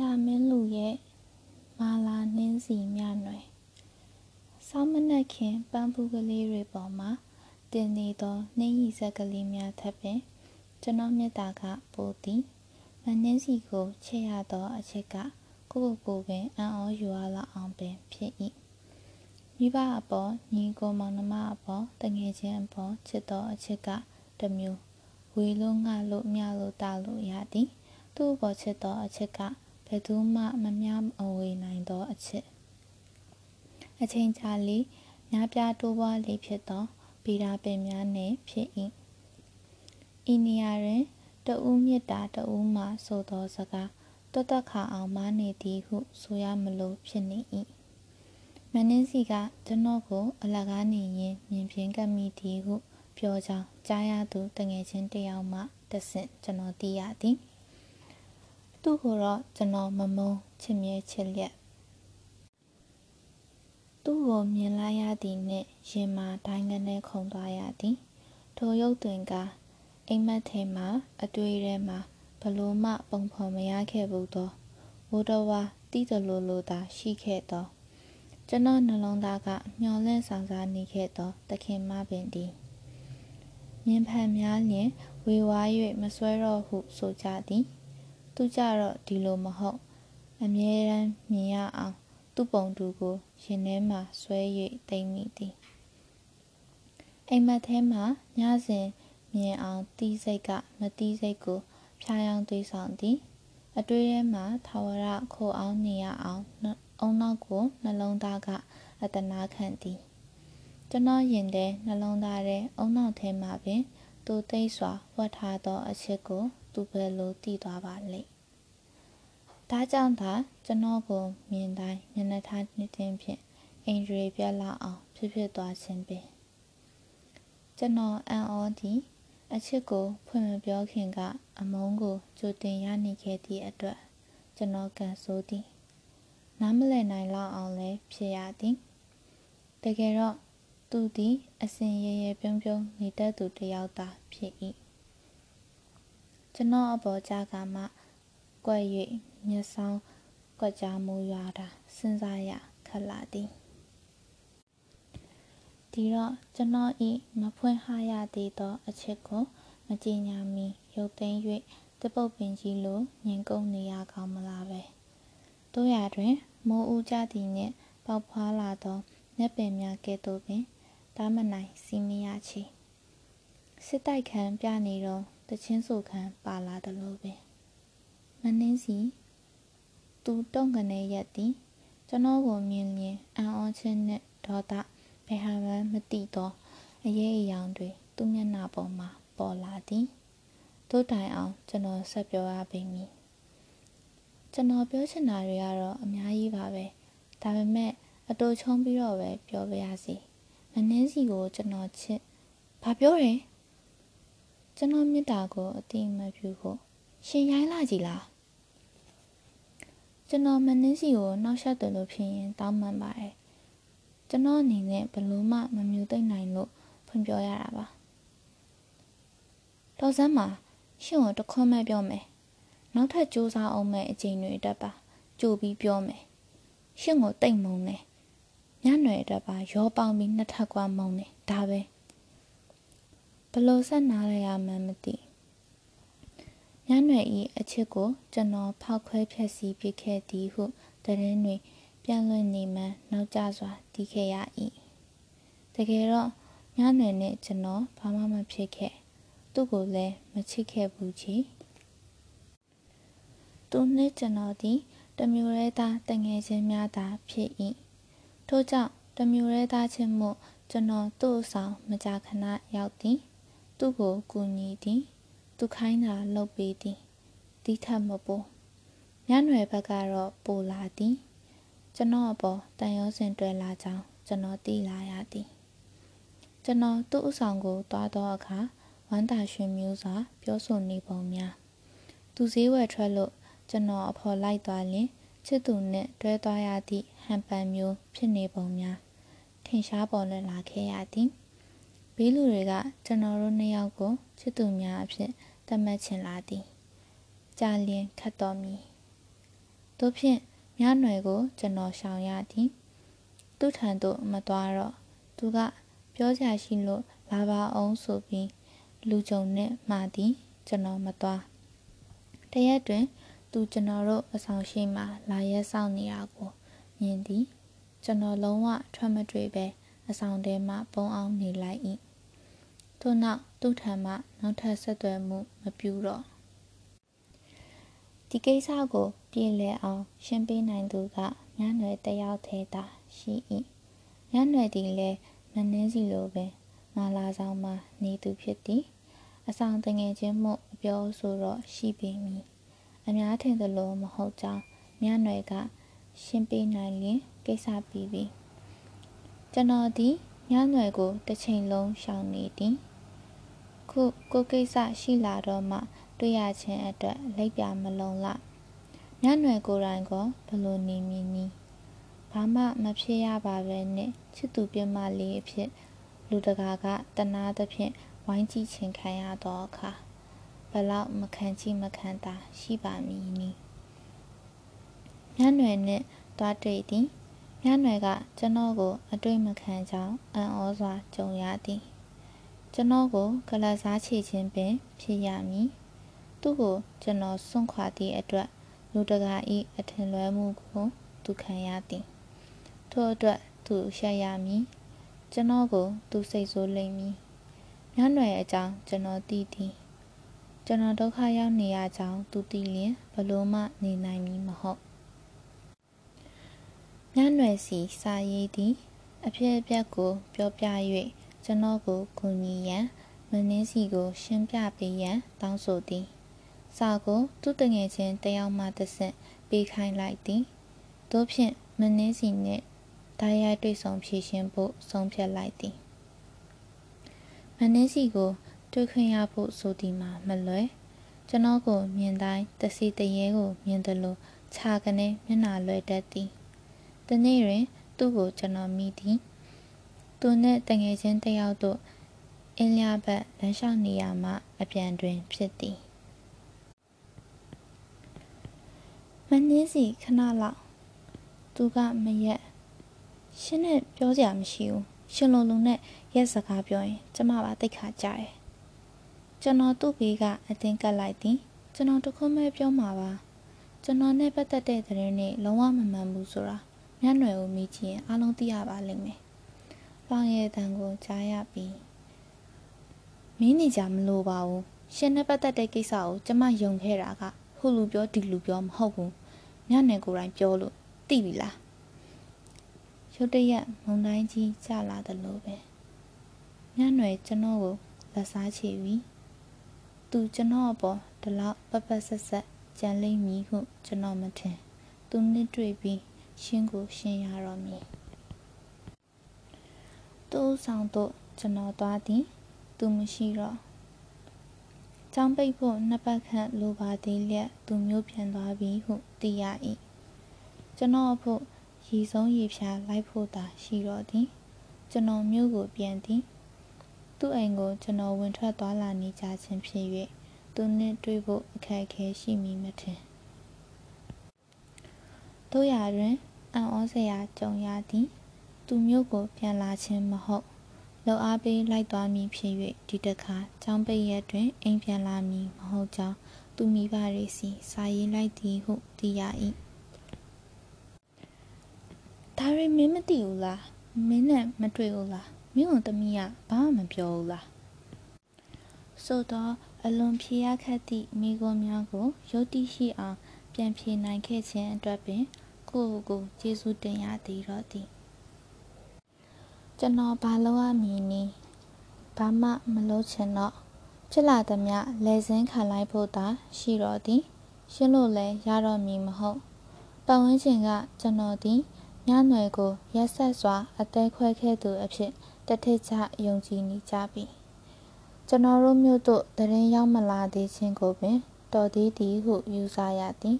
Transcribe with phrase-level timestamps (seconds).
[0.00, 0.94] ရာမင်းလူရဲ့
[1.78, 3.44] မာလာနှင်းစီမြနွယ်
[4.68, 7.10] ဆောင်းမနက်ခင်ပန်းပူးကလေးတွေပေါ်မှာ
[7.72, 10.18] တင်နေသောနှင်းရီဆက်ကလေးများထပ်ပင်
[10.82, 11.62] ကျွန်တော်မြတ်တာက
[11.94, 12.40] ပိုသည်
[13.02, 15.16] မနှင်းစီကိုချစ်ရသောအချစ်က
[15.72, 18.32] ကိုကိုကိုပင်အံ့ဩယူရလောက်အောင်ပင်ဖြစ်၏
[19.56, 23.88] မိဘအပေါ်ညီကိုမောင်နှမအပေါ်တငယ်ချင်းအပေါ်ချစ်သောအချစ်က
[24.40, 24.80] တမျိုး
[25.34, 27.68] ဝေလို့ငှလို့မြလို့တာလို့ရသည်
[28.14, 29.63] သူ့အပေါ်ချစ်သောအချစ်ကဘ
[29.94, 32.44] ယ်သူမှမမျှအဝေနိုင်သောအချစ်
[34.02, 34.78] အချိန်ကြာလေ
[35.30, 36.84] များပြားတိုးပွားလေဖြစ်သော
[37.24, 38.68] ဗီရာပင်များနှင့်ဖြစ်၏
[40.32, 41.02] ဤနေရာတွင်
[41.46, 43.90] တဦးမြစ်တာတဦးမှဆိုသောစကား
[44.32, 47.38] တွတ်တက်ခါအောင်မားနေသည်ဟုဆိုရမလို့ဖြစ်နေ၏
[48.72, 49.32] မနှင်းစီက
[49.66, 52.74] ကျွန်တော်ကိုအလကားနေရင်မြင်ပြင်းကပ်မိသည်ဟု
[53.18, 57.36] ပြောကြောင်းကြားရသူတငယ်ချင်းတယောက်မှတဆင့်ကျွန်တော်သိရသည်
[58.86, 61.52] သူ့ကိုတော့ကျွန်တော်မမုန်းချစ်မြဲချစ်လျက်
[64.04, 67.96] သူ့ကိုမြင်လိုက်ရသည်နှင့်ရင်မာတိုင်းကနေခုန်သွားရသည်
[68.56, 69.32] ထိုရုပ်တွင်က
[70.08, 70.86] အိမ်မက်ထဲမှာ
[71.22, 71.98] အတွေ့ထဲမှာ
[72.40, 74.50] ဘလို့မှပုံဖော်မရခဲ့ဘူးသော
[75.10, 77.64] ဝိုးတော်ဝါတီးတလိုလိုသာရှိခဲ့သော
[78.48, 79.48] ကျွန်တော်နှလုံးသားက
[79.80, 82.50] မျောလင့်ဆောင်စားနေခဲ့သောတခင်မပင်သည်
[83.86, 84.88] မြင်ဖန်များလျင်
[85.26, 85.68] ဝေဝါး၍
[86.00, 87.64] မစွဲတော့ဟုဆိုကြသည်
[88.34, 89.78] သူကြတော့ဒီလိုမဟုတ်
[90.42, 91.96] အမြဲတမ်းမြင်ရအောင်
[92.34, 94.40] သူ့ပုံတူကိုရင်ထဲမှာဆွဲ၍
[94.88, 95.54] တိမ်မိသည်
[97.28, 98.02] အိမ်မက်ထဲမှာ
[98.38, 98.86] ညစဉ်
[99.34, 101.60] မြင်အောင်တီးစိတ်ကမတီးစိတ်ကို
[102.00, 103.16] ဖြားယောင်းသွေးဆောင်သည်
[103.78, 106.42] အတွေ့ထဲမှာထာဝရခိုအောင်နေရအောင်
[107.00, 108.48] အုံနောက်ကိုနှလုံးသားက
[109.02, 109.98] အတနာခံသည်
[110.90, 113.82] ကျွန်တော်ရင်ထဲနှလုံးသားထဲအုံနောက်ထဲမှာပင်
[114.26, 116.44] သူသိစွာဝတ်ထားသောအချက်ကို
[116.74, 118.30] သူဘယ်လိုတည်သွားပါလိမ့်
[119.70, 120.32] ဒါကြောင့်သာ
[120.64, 123.40] ကျွန်တော်ကိုမြင်တိုင်းမျက်နှာထားနှစ်တင်းဖြင့်
[123.86, 126.26] အင်ဂျရီပြက်လာအောင်ဖြစ်ဖြစ်သွားခြင်းပင်
[127.78, 128.98] ကျွန်တော်အံ့ဩသည်
[129.54, 131.18] အချစ်ကိုဖွင့်မပြောခင်က
[131.60, 133.98] အမုန်းကိုကြိုတင်ရနေခဲ့သည့်အတွက်
[134.56, 135.64] ကျွန်တော်ကန်ဆိုးသည်
[136.60, 138.76] နားမလည်နိုင်လောက်အောင်လည်းဖြစ်ရသည်
[139.82, 140.36] တကယ်တော့
[140.90, 144.52] သူသည်အစဉ်ရရပြုံးပြုံးနေတတ်သူတစ်ယောက်သာဖြစ်၏
[146.56, 147.82] ကျွန်တော်အပေါ်ကြားကမှ
[148.66, 148.84] ကွက်၍
[149.48, 150.00] မျက်စောင်း
[150.60, 151.66] ကွက်ကြားမူရွာတာ
[151.96, 152.50] စဉ်းစားရ
[152.86, 153.48] ခက်လာသည်
[155.92, 157.10] ဒီတော့ကျွန်တော်ဤ
[157.40, 159.42] မဖွင့်ဟရသေးသော အချက်ကို
[159.86, 160.66] မကြည်ညာမီ
[160.96, 161.38] ရုပ်သိမ်း၍
[162.00, 164.82] တပုတ်ပင်ကြီးလိုငင်ကုန်းနေရကောင်းမလားပဲ
[165.74, 166.34] တို့ရတွင်
[166.68, 167.72] မိုးဦးကြသည်နှင့်
[168.06, 168.98] ပေါက်ဖွာလာသော
[169.38, 170.62] နက်ပင်များကဲ့သို့ပင်
[171.16, 172.62] တားမနိုင်စီမရချေ
[173.86, 177.38] စစ်တိုက်ခံပြနေတော့ တချင်းဆိုခံပါလာသလိုပင်
[178.42, 178.98] မနှင်းစီ
[180.24, 181.52] သူတုံကနေရက်သည်
[182.08, 184.72] ကျွန်တော်ကိုမြင်လျင်အံ့ဩခြင်းနှင့်ဒေါသ
[185.26, 186.50] ဘယ်ဟာမှမသိသော
[187.04, 190.06] အရေးအယောင်တွေသူ့မျက်နှာပေါ်မှာပေါ်လာသည်
[190.90, 193.10] တို့တိုင်အောင်ကျွန်တော်ဆက်ပြောရပေမည်
[194.52, 196.84] ကျွန်တော်ပြောချင်တာတွေကတော့အများကြီးပါပဲ
[197.42, 197.92] ဒါပေမဲ့
[198.30, 200.14] အတူချုံပြီးတော့ပဲပြောပြရစီ
[200.72, 202.20] မနှင်းစီကိုကျွန်တော်ချစ်
[202.82, 203.32] ဘာပြောရဲ
[204.76, 206.78] ကျွန်တော်မြတ်တာကိုအတိမပြုဖို့
[207.26, 208.24] ရှင်ရိုင်းလာကြည်လား
[210.28, 213.34] ကျွန်တော်မနှင်းစီကိုနှောက်ယှက်တယ်လို့ဖြစ်ရင်တောင်းပန်ပါတယ်
[214.28, 216.70] ကျွန်တော်အနေနဲ့ဘလို့မှမမျိုးသိမ့်နိုင်လို့
[217.06, 217.86] ဖွင့်ပြောရတာပါ
[219.98, 220.46] တော်စမ်းမှာ
[221.04, 222.24] ရှင်ကိုတခွန်းမဲ့ပြောမယ်
[222.94, 224.90] နောက်ထပ်စူးစမ်းအောင်မဲ့အချိန်တွေတက်ပါ
[225.40, 226.22] ကြိုပြီးပြောမယ်
[227.00, 228.00] ရှင်ကိုတိတ်မုံတယ်
[228.84, 231.80] ညနွယ်တက်ပါရောပေါင်းပြီးနှစ်ထပ်ကွာမုံတယ်ဒါပဲ
[233.56, 235.14] ဘလို့ဆက်နားရရမှန်းမသိ
[236.88, 240.64] ညနွယ်ဤအချစ်ကိုကျွန်တော်ဖောက်ခွဲဖြက်စီးပစ်ခဲ့သည်ဟု
[241.04, 241.60] တရင်တွင်
[242.04, 244.36] ပြန်လွင်နေမှနောက်ကျစွာတီးခဲ့ရ၏
[245.74, 246.30] တကယ်တော့
[246.78, 248.94] ညနွယ်နဲ့ကျွန်တော်ဘာမှမဖြစ်ခဲ့
[249.52, 251.36] သူ့ကိုလည်းမချစ်ခဲ့ဘူးချီ
[253.70, 254.78] သူနှင့်ကျွန်တော်သည်
[255.18, 257.50] တမျိုးရဲသားတငယ်ချင်းများသာဖြစ်၏
[258.48, 260.30] ထို့ကြောင့်တမျိုးရဲသားချင်းမှု
[260.70, 262.44] ကျွန်တော်သူ့ဆောင်မကြာခဏ
[262.76, 263.18] ရောက်သည်
[263.86, 265.02] သူ့ကိုကူညီသည်
[265.58, 266.98] သူခိုင်းတာလုပ်ပေးသည်
[267.64, 268.44] တီးထပ်မပို့
[269.28, 271.16] ညနွယ်ဘက်ကတော့ပိုလာသည်
[271.94, 275.48] ကျွန်တော်အပေါ်တန်ရောစင်တွဲလာကြောင်းကျွန်တော်သိလာရသည်
[276.64, 278.58] ကျွန်တော်သူ့အဆောင်ကိုတွားသောအခါ
[279.08, 281.52] ဝမ်းသာရွှင်မျိုးစွာပြောဆိုနေပုံများ
[282.34, 283.32] သူစည်းဝယ်ထွက်လို့
[283.70, 285.08] ကျွန်တော်အဖော်လိုက်သွားရင်
[285.46, 288.96] ချစ်သူနှင့်တွဲသွားရသည့်ဟန်ပန်မျိုးဖြစ်နေပုံများ
[289.66, 291.30] ထင်ရှားပေါ်လွင်လာခဲ့ရသည်
[292.16, 292.72] ဘေးလူတွေက
[293.04, 295.30] ကျွန်တော်တို့နှစ်ယောက်ကိုချစ်သူများအဖြစ်
[295.66, 296.64] သတ်မှတ်ချင်လာသည်
[297.58, 298.74] ကြာလျင်ခတ်တော်မီ
[299.98, 300.40] တို့ဖြင့်
[300.78, 302.68] မြနွယ်ကို ကျွန်တော်ရှောင်ရသည်
[303.58, 304.94] သူထံသို့မသွားတော့
[305.36, 305.58] သူက
[306.14, 307.02] ပြောကြရှိလို့
[307.32, 308.48] လာပါအောင်ဆိုပြီး
[309.08, 310.32] လူကြုံနဲ့မှာသည်
[310.66, 311.40] ကျွန်တော်မသွား
[312.52, 313.04] တရက်တွင်
[313.52, 316.50] သူကျွန်တော်တို့အဆောင်ရှိမှလာရဲဆောင်နေတာကို
[317.00, 317.44] မြင်သည်
[318.04, 319.66] ကျွန်တော်လုံးဝထွက်မတွေ့ပဲ
[320.10, 321.80] အဆောင်ထဲမှပုံအောင်နေလိုက်၏
[323.00, 326.22] ထို့နောက်သူ့ထံမှနောက်ထပ်ဆက်သွယ်မှုမပြုတော့
[328.28, 331.18] ဒီကိစ္စကိုပြည်လည်အောင် ရှင်းပေးနိုင်သူက
[331.58, 332.84] ညနွယ်တယောက်သေးသာ
[333.16, 333.34] ရှိ၏
[334.32, 335.18] ညနွယ်သည်လည်း
[335.52, 336.50] မနှင်းစီလိုပင်
[336.96, 337.72] ငါလာဆောင်မှ
[338.02, 338.82] နေသူဖြစ်သည်
[339.48, 342.42] အဆောင်တငယ်ချင်းမှုအပြောဆိုတော့ရှိပေမည်
[343.06, 344.62] အများထင်သလိုမဟုတ်ကြောင်း
[345.02, 345.52] ညနွယ်က
[346.22, 348.24] ရှင်းပေးနိုင်လျင်ကိစ္စပြီးပြီ
[349.56, 350.14] ကျွန်တော်သည်
[350.50, 352.74] ညနွယ်ကိုတစ်ချိန်လုံးရှောင်နေသည်
[353.90, 354.02] ခု
[354.32, 355.78] ကိုကိစ္စရှိလာတော့မှ
[356.18, 358.26] တွေ့ရခြင်းအတွက်လက်ပြမလုံလ
[359.22, 360.12] ညနွယ်ကိုယ်တိုင်က
[360.48, 361.44] ဘလို့နေမည်နီ
[362.30, 365.68] ဘာမှမဖြစ်ရပါပဲနဲ့ချစ်သူပြမလေးအဖြစ်
[366.28, 366.86] လူတကာက
[367.16, 367.92] တနာသဖြင့်
[368.26, 369.90] ဝိုင်းကြည့်ခြင်းခံရတော့အခါ
[370.70, 373.50] ဘလောက်မခံကြည့်မခံတာရှိပါမည်နီ
[375.38, 376.02] ညနွယ်နဲ့
[376.38, 377.06] တွားတွေ့သည်
[377.66, 378.08] ညနွယ်က
[378.38, 381.80] ကျွန်တော်ကို အတွေ့မခံကြောင်းအံ့ဩစွာကြုံရသည်
[382.74, 385.68] ကျွန်တော်ကိုကလစားချေခြင်းပင် ဖြစ်ရမည်
[386.40, 388.48] သူ့ကိုကျွန်တော်စွန့်ခွာသည့်အတွက်
[388.92, 389.34] လူတကာ၏
[389.78, 390.84] အထင်လွဲမှုကို
[391.24, 392.04] သူခံရသည်
[392.90, 394.62] ထို့အတွက်သူရှက်ရမည်
[395.32, 397.14] ကျွန်တော်ကို သူစိတ်ဆိုးလိမ့်မည်
[397.96, 399.72] ညနွယ်အကြောင်းကျွန်တော်သိသည်
[400.66, 404.80] ကျွန်တော်ဒုက္ခရောက်နေရကြောင်းသူသိလျင်ဘလို့မှနေနိုင်မည်မဟုတ်
[407.18, 408.74] ညနွယ်စီစာရေးသည်
[409.26, 410.66] အဖြစ်အပျက်ကို ပြောပြ၍
[411.44, 412.84] ကျွန်တော်ကိုကူညီရန်
[413.30, 416.06] မနှင်းစီကို ရှင်းပြပေးရန်တောင်းဆိုသည်
[416.76, 419.14] စာကို သူ့တငယ်ချင်းတယောက်မှတစ်ဆင့်
[419.48, 420.42] ပေးခိုင်းလိုက်သည်
[421.12, 422.64] တို့ဖြင့်မနှင်းစီနှင့်
[423.20, 425.74] တရားရိုက်တွေ့ဆုံဖြည့်ရှင်းဖို့ဆုံးဖြတ်လိုက်သည်
[427.56, 428.30] မနှင်းစီကို
[428.72, 430.68] တွေ့ခွင့်ရဖို့ဆိုသည်မှာမလွယ်
[431.28, 434.16] ကျွန်တော်ကိုမြင်တိုင်းတစီတရေကိုမြင်သလို
[434.54, 436.30] ခြာကနေမျက်နှာလွယ်တတ်သည်
[437.08, 437.62] တနေ့တွင်
[437.98, 439.16] သူ့ကိုကျွန်တော်မိသည်
[440.20, 441.78] သူနှင့်တငယ်ချင်းတယောက်တို့
[442.58, 444.30] အင်းလျဘက်လမ်းလျှောက်နေရမှ
[444.60, 445.76] အပြန်တွင်ဖြစ်သည်
[449.28, 450.58] မနှင်းစီခဏလောက်
[451.54, 452.42] သူကမရက်
[453.40, 454.84] ရှင်းနဲ့ပြောစရာမရှိဘူး
[455.14, 455.78] ရှင်လုံလုံနဲ့
[456.14, 458.32] ရက်စကားပြောရင် ကျမပါတိတ်ခါကြတယ်
[459.42, 461.38] ကျွန်တော်သူ့ဘေးကအတင်းကပ်လိုက်သည်
[461.74, 463.10] ကျွန်တော်တခုမဲ့ပြောမှာပါ
[463.84, 466.58] ကျွန်တော်နဲ့ပတ်သက်တဲ့သတင်းတွေလုံးဝမမှန်ဘူးဆိုတာ
[467.00, 469.18] မျက်နှွယ်ကိုမိကြည့်ရင်အားလုံးသိရပါလိမ့်မယ်။
[470.08, 471.74] ပေါင်ရဲ့တန်ကိုကြားရပြီး
[473.38, 474.62] မင်းနေကြမလို့ပါဘူး။
[474.94, 477.22] ရှင်နဲ့ပတ်သက်တဲ့ကိစ္စကိုကျမယုံခဲ့တာက
[477.58, 479.10] ဟိုလူပြောဒီလူပြောမဟုတ်ဘူး။
[479.68, 480.74] မျက်နှွယ်ကိုယ်တိုင်ပြောလို့
[481.08, 481.54] သိပြီလား။
[483.14, 485.56] ရုတ်တရက်မုံတိုင်းကြီးကျလာတယ်လို့ပဲ။
[486.76, 487.74] မျက်နှွယ်ကျွန်တော်ကို
[488.12, 489.02] လက်စားချေပြီး
[490.10, 492.46] သူကျွန်တော်အပေါ်ဒီလောက်ပပဆက်ဆက်
[492.78, 494.56] ကြံလိမ့်မည်ဟုကျွန်တော်မထင်။
[495.10, 496.00] သူနှစ်တွေ့ပြီး
[496.42, 497.84] ရှင်းကိုရှင်းရတော့မည်
[500.30, 502.24] သူ့ဆောင်တို့ကျွန်တော်သွားသည်
[502.78, 503.56] သူမရှိတော့
[505.14, 509.44] ကျောင်းပိတ်ဖို့နှစ်ပတ်ခန့်လိုပါသေးလျက်သူမျိုးပြန်သွားပြီဟုသိရ၏
[510.76, 511.42] ကျွန်တော်အဖို့
[511.88, 514.26] ရည်ဆုံးရည်ဖြာလိုက်ဖို့သာရှိတော့သည်
[514.90, 516.22] ကျွန်တော်မျိုးကိုပြန်သည်
[517.18, 519.86] သူ့အိမ်ကိုကျွန်တော်ဝင်ထွက်သွားလာနေကြခြင်းဖြစ်၍
[520.54, 523.00] သူနှင့်တွေ့ဖို့အခက်အခဲရှိမိမထင်
[525.56, 526.14] တို့ရာတွင်
[526.54, 528.06] အံ့ဩစရာကြုံရသည်
[528.66, 530.46] သူမျိုးကို ပြန်လာခြင်းမဟုတ်
[531.06, 532.54] လောက်အားပေးလိုက်သွားမည်ဖြစ်၍
[532.88, 536.16] ဒီတခါចောင်းပိတ်ရက်တွင်အိမ်ပြန်လာမည်မဟုတ်ကြောင်း
[536.56, 539.22] သူမိဘတွေစီစာရေးလိုက်သည်ဟုသိရ၏
[542.38, 543.62] ဒါရီမင်းမသိဘူးလား
[544.08, 547.46] မင်းနဲ့မတွေ့ဘူးလားမင်းတို့သမီးကဘာမှမပြောဘူးလား
[549.04, 549.52] ဆိုတော့
[549.84, 553.16] အလွန်ဖြေရခက်သည့်မိဂုံများကိုယုတ်တိရှိအောင်
[553.54, 555.22] ပြန်ဖြေနိုင်ခဲ့ခြင်းအတွက်ပင်
[555.74, 557.86] ကိုယ့်ကိုကျေးဇူးတင်ရသည်တော့သည်
[559.78, 561.32] ကျွန်တော်ဘာလုပ်ရမည်နည်း
[562.16, 563.54] ဘာမှမလုပ်ချင်တော့
[564.10, 566.26] ဖြစ်လာသည်မြလဲစင်းခံလိုက်ဖို့သာ
[566.58, 567.22] ရှိတော့သည်
[567.72, 569.38] ရှင်းလို့လဲရတော့မည်မဟုတ်
[570.06, 570.68] ပတ်ဝန်းကျင်က
[571.00, 571.60] ကျွန်တော်သည်
[572.08, 575.12] ညနွယ်ကိုရက်ဆက်စွာအသေးခွဲခဲ့သူအဖြစ်
[575.46, 575.92] တထိတ်ချ
[576.26, 577.24] ယုံကြည်နေကြပြီ
[578.28, 581.18] ကျွန်တော်တို့မြို့သို့တရင်ရောက်မလာသေးခြင်းကိုပင်
[581.52, 583.38] တော်သေးသည်ဟုယူဆရသည်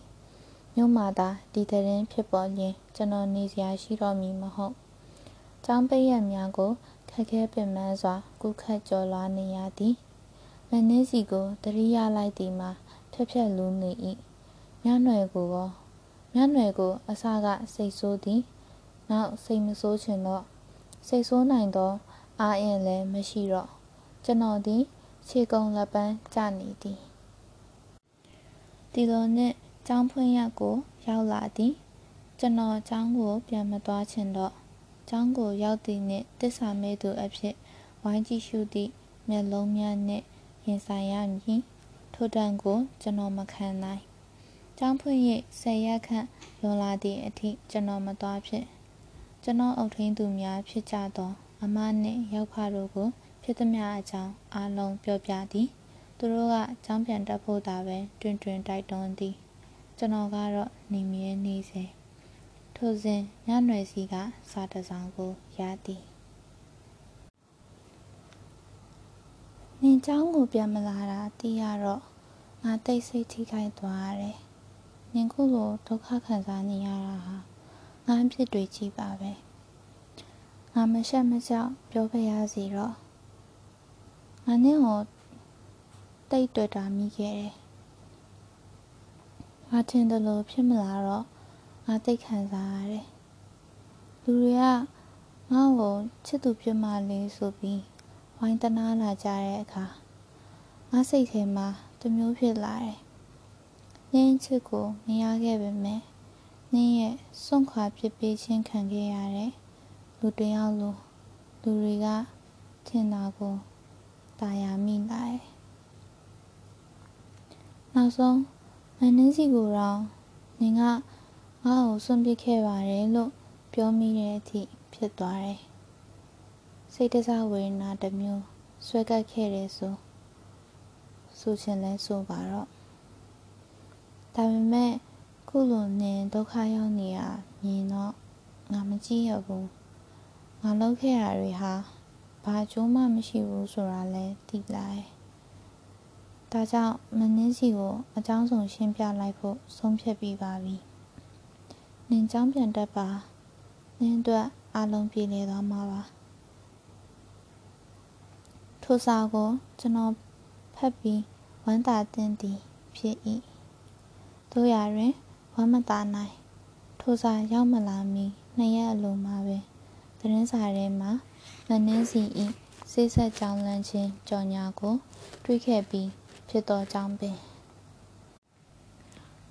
[0.75, 4.75] မြို့မှာသာဒီသတင်းဖြစ်ပေါ်ရင် ကျွန်တော်နေစရာရှိတော့မည်မဟုတ်။
[5.65, 6.71] ကျောင်းပိတ်ရက်များကို
[7.11, 9.95] ခက်ခဲပင်ပန်းစွာကုခတ်ကျော်လွှားနေရသည်။
[10.71, 12.71] မနှင်းစီကိုတရိယာလိုက်သည်မှာ
[13.13, 13.93] ဖြက်ဖြက်လူနေ၏။
[14.85, 15.71] ညနွယ်ကိုရော
[16.33, 18.41] မြတ်နွယ်ကို အစကစိတ်ဆိုးသည်
[19.11, 20.45] နောက်စိတ်မဆိုးချင်တော့
[21.09, 21.93] စိတ်ဆိုးနိုင်သော
[22.41, 23.69] အာအင်လည်းမရှိတော့
[24.25, 24.83] ကျွန်တော်သည်
[25.29, 26.99] ခြေကုံလက်ပန်းကျနေသည်
[28.93, 30.77] ဒီလိုနှင့် ကျောင်းဖွင့်ရက်ကို
[31.07, 31.75] ရောက်လာသည်
[32.39, 34.55] ကျွန်တော်ကျောင်းကို ပြန်မသွားချင်တော့
[35.09, 37.55] ကျောင်းကိုရောက်သည်နှင့်တစ္ဆာမဲသူအဖြစ်
[38.03, 38.91] ဝိုင်းကြည့်ရှုသည့်
[39.29, 40.25] မျက်လုံးများနှင့်
[40.67, 41.63] ရင်ဆိုင်ရမည်
[42.15, 44.03] ထိုတန်ကို ကျွန်တော်မခံနိုင်
[44.79, 45.21] ကျောင်းဖွင့်၍
[45.61, 46.27] ဆယ်ရက်ခန့်
[46.61, 48.65] လွန်လာသည့်အထိ ကျွန်တော်မသွားဖြစ်
[49.43, 51.31] ကျွန်တော်အုပ်ထိန်းသူများဖြစ်ကြသော
[51.63, 53.09] အမနှင့်ရောက်ဖတို့ကို
[53.43, 55.69] ဖြစ်သမျှအကြောင်းအားလုံးပြောပြသည်
[56.19, 59.35] သူတို့ကကျောင်းပြန်တက်ဖို့သာပဲတွင်တွင်တိုက်တွန်းသည်
[59.98, 61.84] ကျွန်တော်ကတော့နေမြဲနေစေ
[62.76, 64.16] ထိုစဉ်ညနွယ်စီက
[64.52, 66.04] စာတစောင်ကိုရသည်
[69.82, 72.04] နင်เจ้าကိုပြန်မလာတာသိရတော့
[72.64, 74.38] ငါတိတ်ဆိတ်ထိခိုက်သွားရတယ်
[75.14, 77.36] နင်ခုလိုဒုက္ခခံစားနေရတာဟာ
[78.06, 79.32] ငါအဖြစ်တွေကြီးပါပဲ
[80.74, 82.96] ငါမရှက်မကြောက်ပြောပြရစီတော့
[84.46, 85.00] ငါနင့်ကို
[86.32, 87.54] တိတ်တွေ့တာမိခဲ့တယ်
[89.77, 91.25] ငါထင်တယ်လို့ဖြစ်မလာတော့
[91.87, 93.07] ငါတိတ်ခံစားရတယ်
[94.23, 94.65] လူတွေက
[95.53, 97.83] ငါ့ကိုချစ်သူပြမလေးဆိုပြီး
[98.39, 99.85] ဝိုင်းတနာလာကြတဲ့အခါ
[100.91, 101.69] ငါစိတ်ထဲမှာ
[102.01, 102.99] တမျိုးဖြစ်လာတယ်
[104.13, 106.03] နင်းချစ်ကိုမရခဲ့ပေမဲ့
[106.73, 107.15] နင်းရဲ့
[107.45, 109.53] စွန့်ခွာဖြစ်ပေးခြင်းခံခဲ့ရတဲ့
[110.21, 110.95] လူတယောက်လို
[111.63, 112.07] လူတွေက
[112.87, 113.55] ထင်တာကို
[114.41, 115.43] တာယာမိလာတယ်
[117.95, 118.39] နောက်ဆုံး
[118.99, 120.01] မနှင်းစီကိုတော့
[120.61, 120.99] နင်ကငါ့
[121.65, 123.31] ကိုစွန့်ပစ်ခဲ့ပါတယ်လို့
[123.73, 124.61] ပြောမိတဲ့အထိ
[124.93, 125.61] ဖြစ်သွားတယ်
[126.93, 128.45] စိတ်တစားဝေဒနာတစ်မျိုး
[128.87, 129.95] ဆွဲကပ်ခဲ့တယ်ဆို
[131.39, 132.69] ဆိုချင်လဲဆိုပါတော့
[134.35, 134.93] ဒါပေမဲ့
[135.49, 137.19] ခုလိုနင်ဒုက္ခရောက်နေရ
[137.63, 138.13] မြင်တော့
[138.73, 139.69] ငါမကြည့်ရဘူး
[140.63, 141.75] ငါလုပ်ခဲ့တာတွေဟာ
[142.45, 145.14] ဘာကြိုးမှမရှိဘူးဆိုတာလဲသိလာတယ်
[146.55, 150.77] ဒါကြောင့်မနှင်းစီကိုအကြောင်းဆုံးရှင်းပြလိုက်ဖို့ဆုံးဖြတ်ပြီးပါပြီ
[152.11, 153.09] နင်ကြောင်းပြန်တတ်ပါ
[153.99, 154.47] နင်းအတွက်
[154.77, 156.03] အလုံးပြေလည်သွားမှာပါ
[158.83, 159.49] ထိုစာကို
[159.81, 160.13] ကျွန်တော်
[160.77, 161.21] ဖတ်ပြီး
[161.65, 162.59] ဝမ်းသာတင်သည်
[162.97, 163.17] ဖြစ်၏
[164.53, 165.15] တို့ရတွင်
[165.55, 166.35] ဝမ်းမသာနိုင်
[167.01, 168.25] ထိုစာရောက်မလာမီ
[168.57, 169.59] နှစ်ရက်အလိုမှာပဲ
[170.19, 171.11] သတင်းစာထဲမှာ
[171.69, 172.23] မနှင်းစီ၏
[172.91, 174.95] စိတ်ဆက်ကြောင်းလန့်ခြင်းကြော်ညာကို
[175.45, 176.09] တွေးခဲ့ပြီး
[176.49, 177.37] ဖြစ်သောကြောင့်ပင်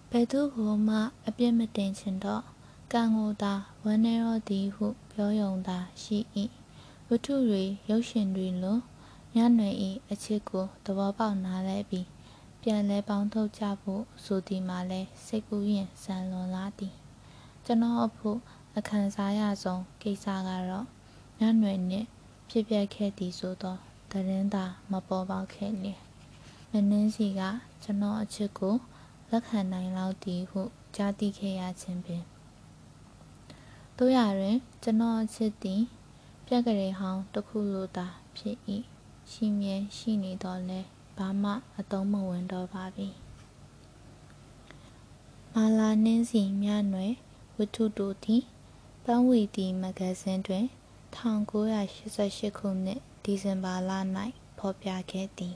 [0.09, 0.97] ဘယ်သူကိုမှ
[1.27, 2.43] အပြစ်မတင်ချင်တော့
[2.93, 6.19] ကံကိုသာဝမ်းနေရောသည်ဟု ပြောယုံသာရှိ၏
[7.07, 8.77] ဝတ္ထုတွေရုပ်ရှင်တွေလို
[9.35, 9.69] ညနွေ၏
[10.11, 12.07] အချစ်ကိုသဘောပေါက်နားလဲပြီး
[12.61, 16.93] ပြန်လဲပေါင်းထုတ်ကြဖို့ဆိုသည်မှာလဲစိတ်ကူးရင်ဆန်လွန်လာသည်
[17.65, 18.39] ကျွန်တော်အဖို့
[18.77, 20.87] အခန်းစားရဆုံးကိစ္စကတော့
[21.39, 22.07] ညနွေနှင့်
[22.49, 23.75] ဖြစ်ပျက်ခဲ့သည်ဆိုသော
[24.11, 25.91] သတင်းသာမပေါ်ပေါက်ခဲ့လျ
[26.77, 27.41] င်မနှင်းစီက
[27.83, 28.75] ကျွန်တော်အချစ်ကို
[29.29, 30.61] လက်ခံနိုင်လောက်သည်ဟု
[30.95, 32.23] ကြားသိခဲ့ရခြင်းပင်
[33.97, 35.81] တို့ရတွင်ကျွန်တော်အချစ်သည်
[36.45, 38.57] ပြက်ကလေးဟောင်းတစ်ခုလိုသာဖြစ်၏
[39.31, 40.79] ရှိမြဲရှိနေတော့လဲ
[41.17, 43.07] ဘာမှအသုံးမဝင်တော့ပါပြီ
[45.53, 47.13] မာလာနှင်းစီမြနွယ်
[47.57, 48.43] ဝတ္ထုတို့သည်
[49.03, 50.65] ပန်းဝီတီမဂဇင်းတွင်
[51.15, 53.91] 1988ခုနှစ်ဒီဇင်ဘာလ၌
[54.57, 55.55] ဖော်ပြခဲ့သည်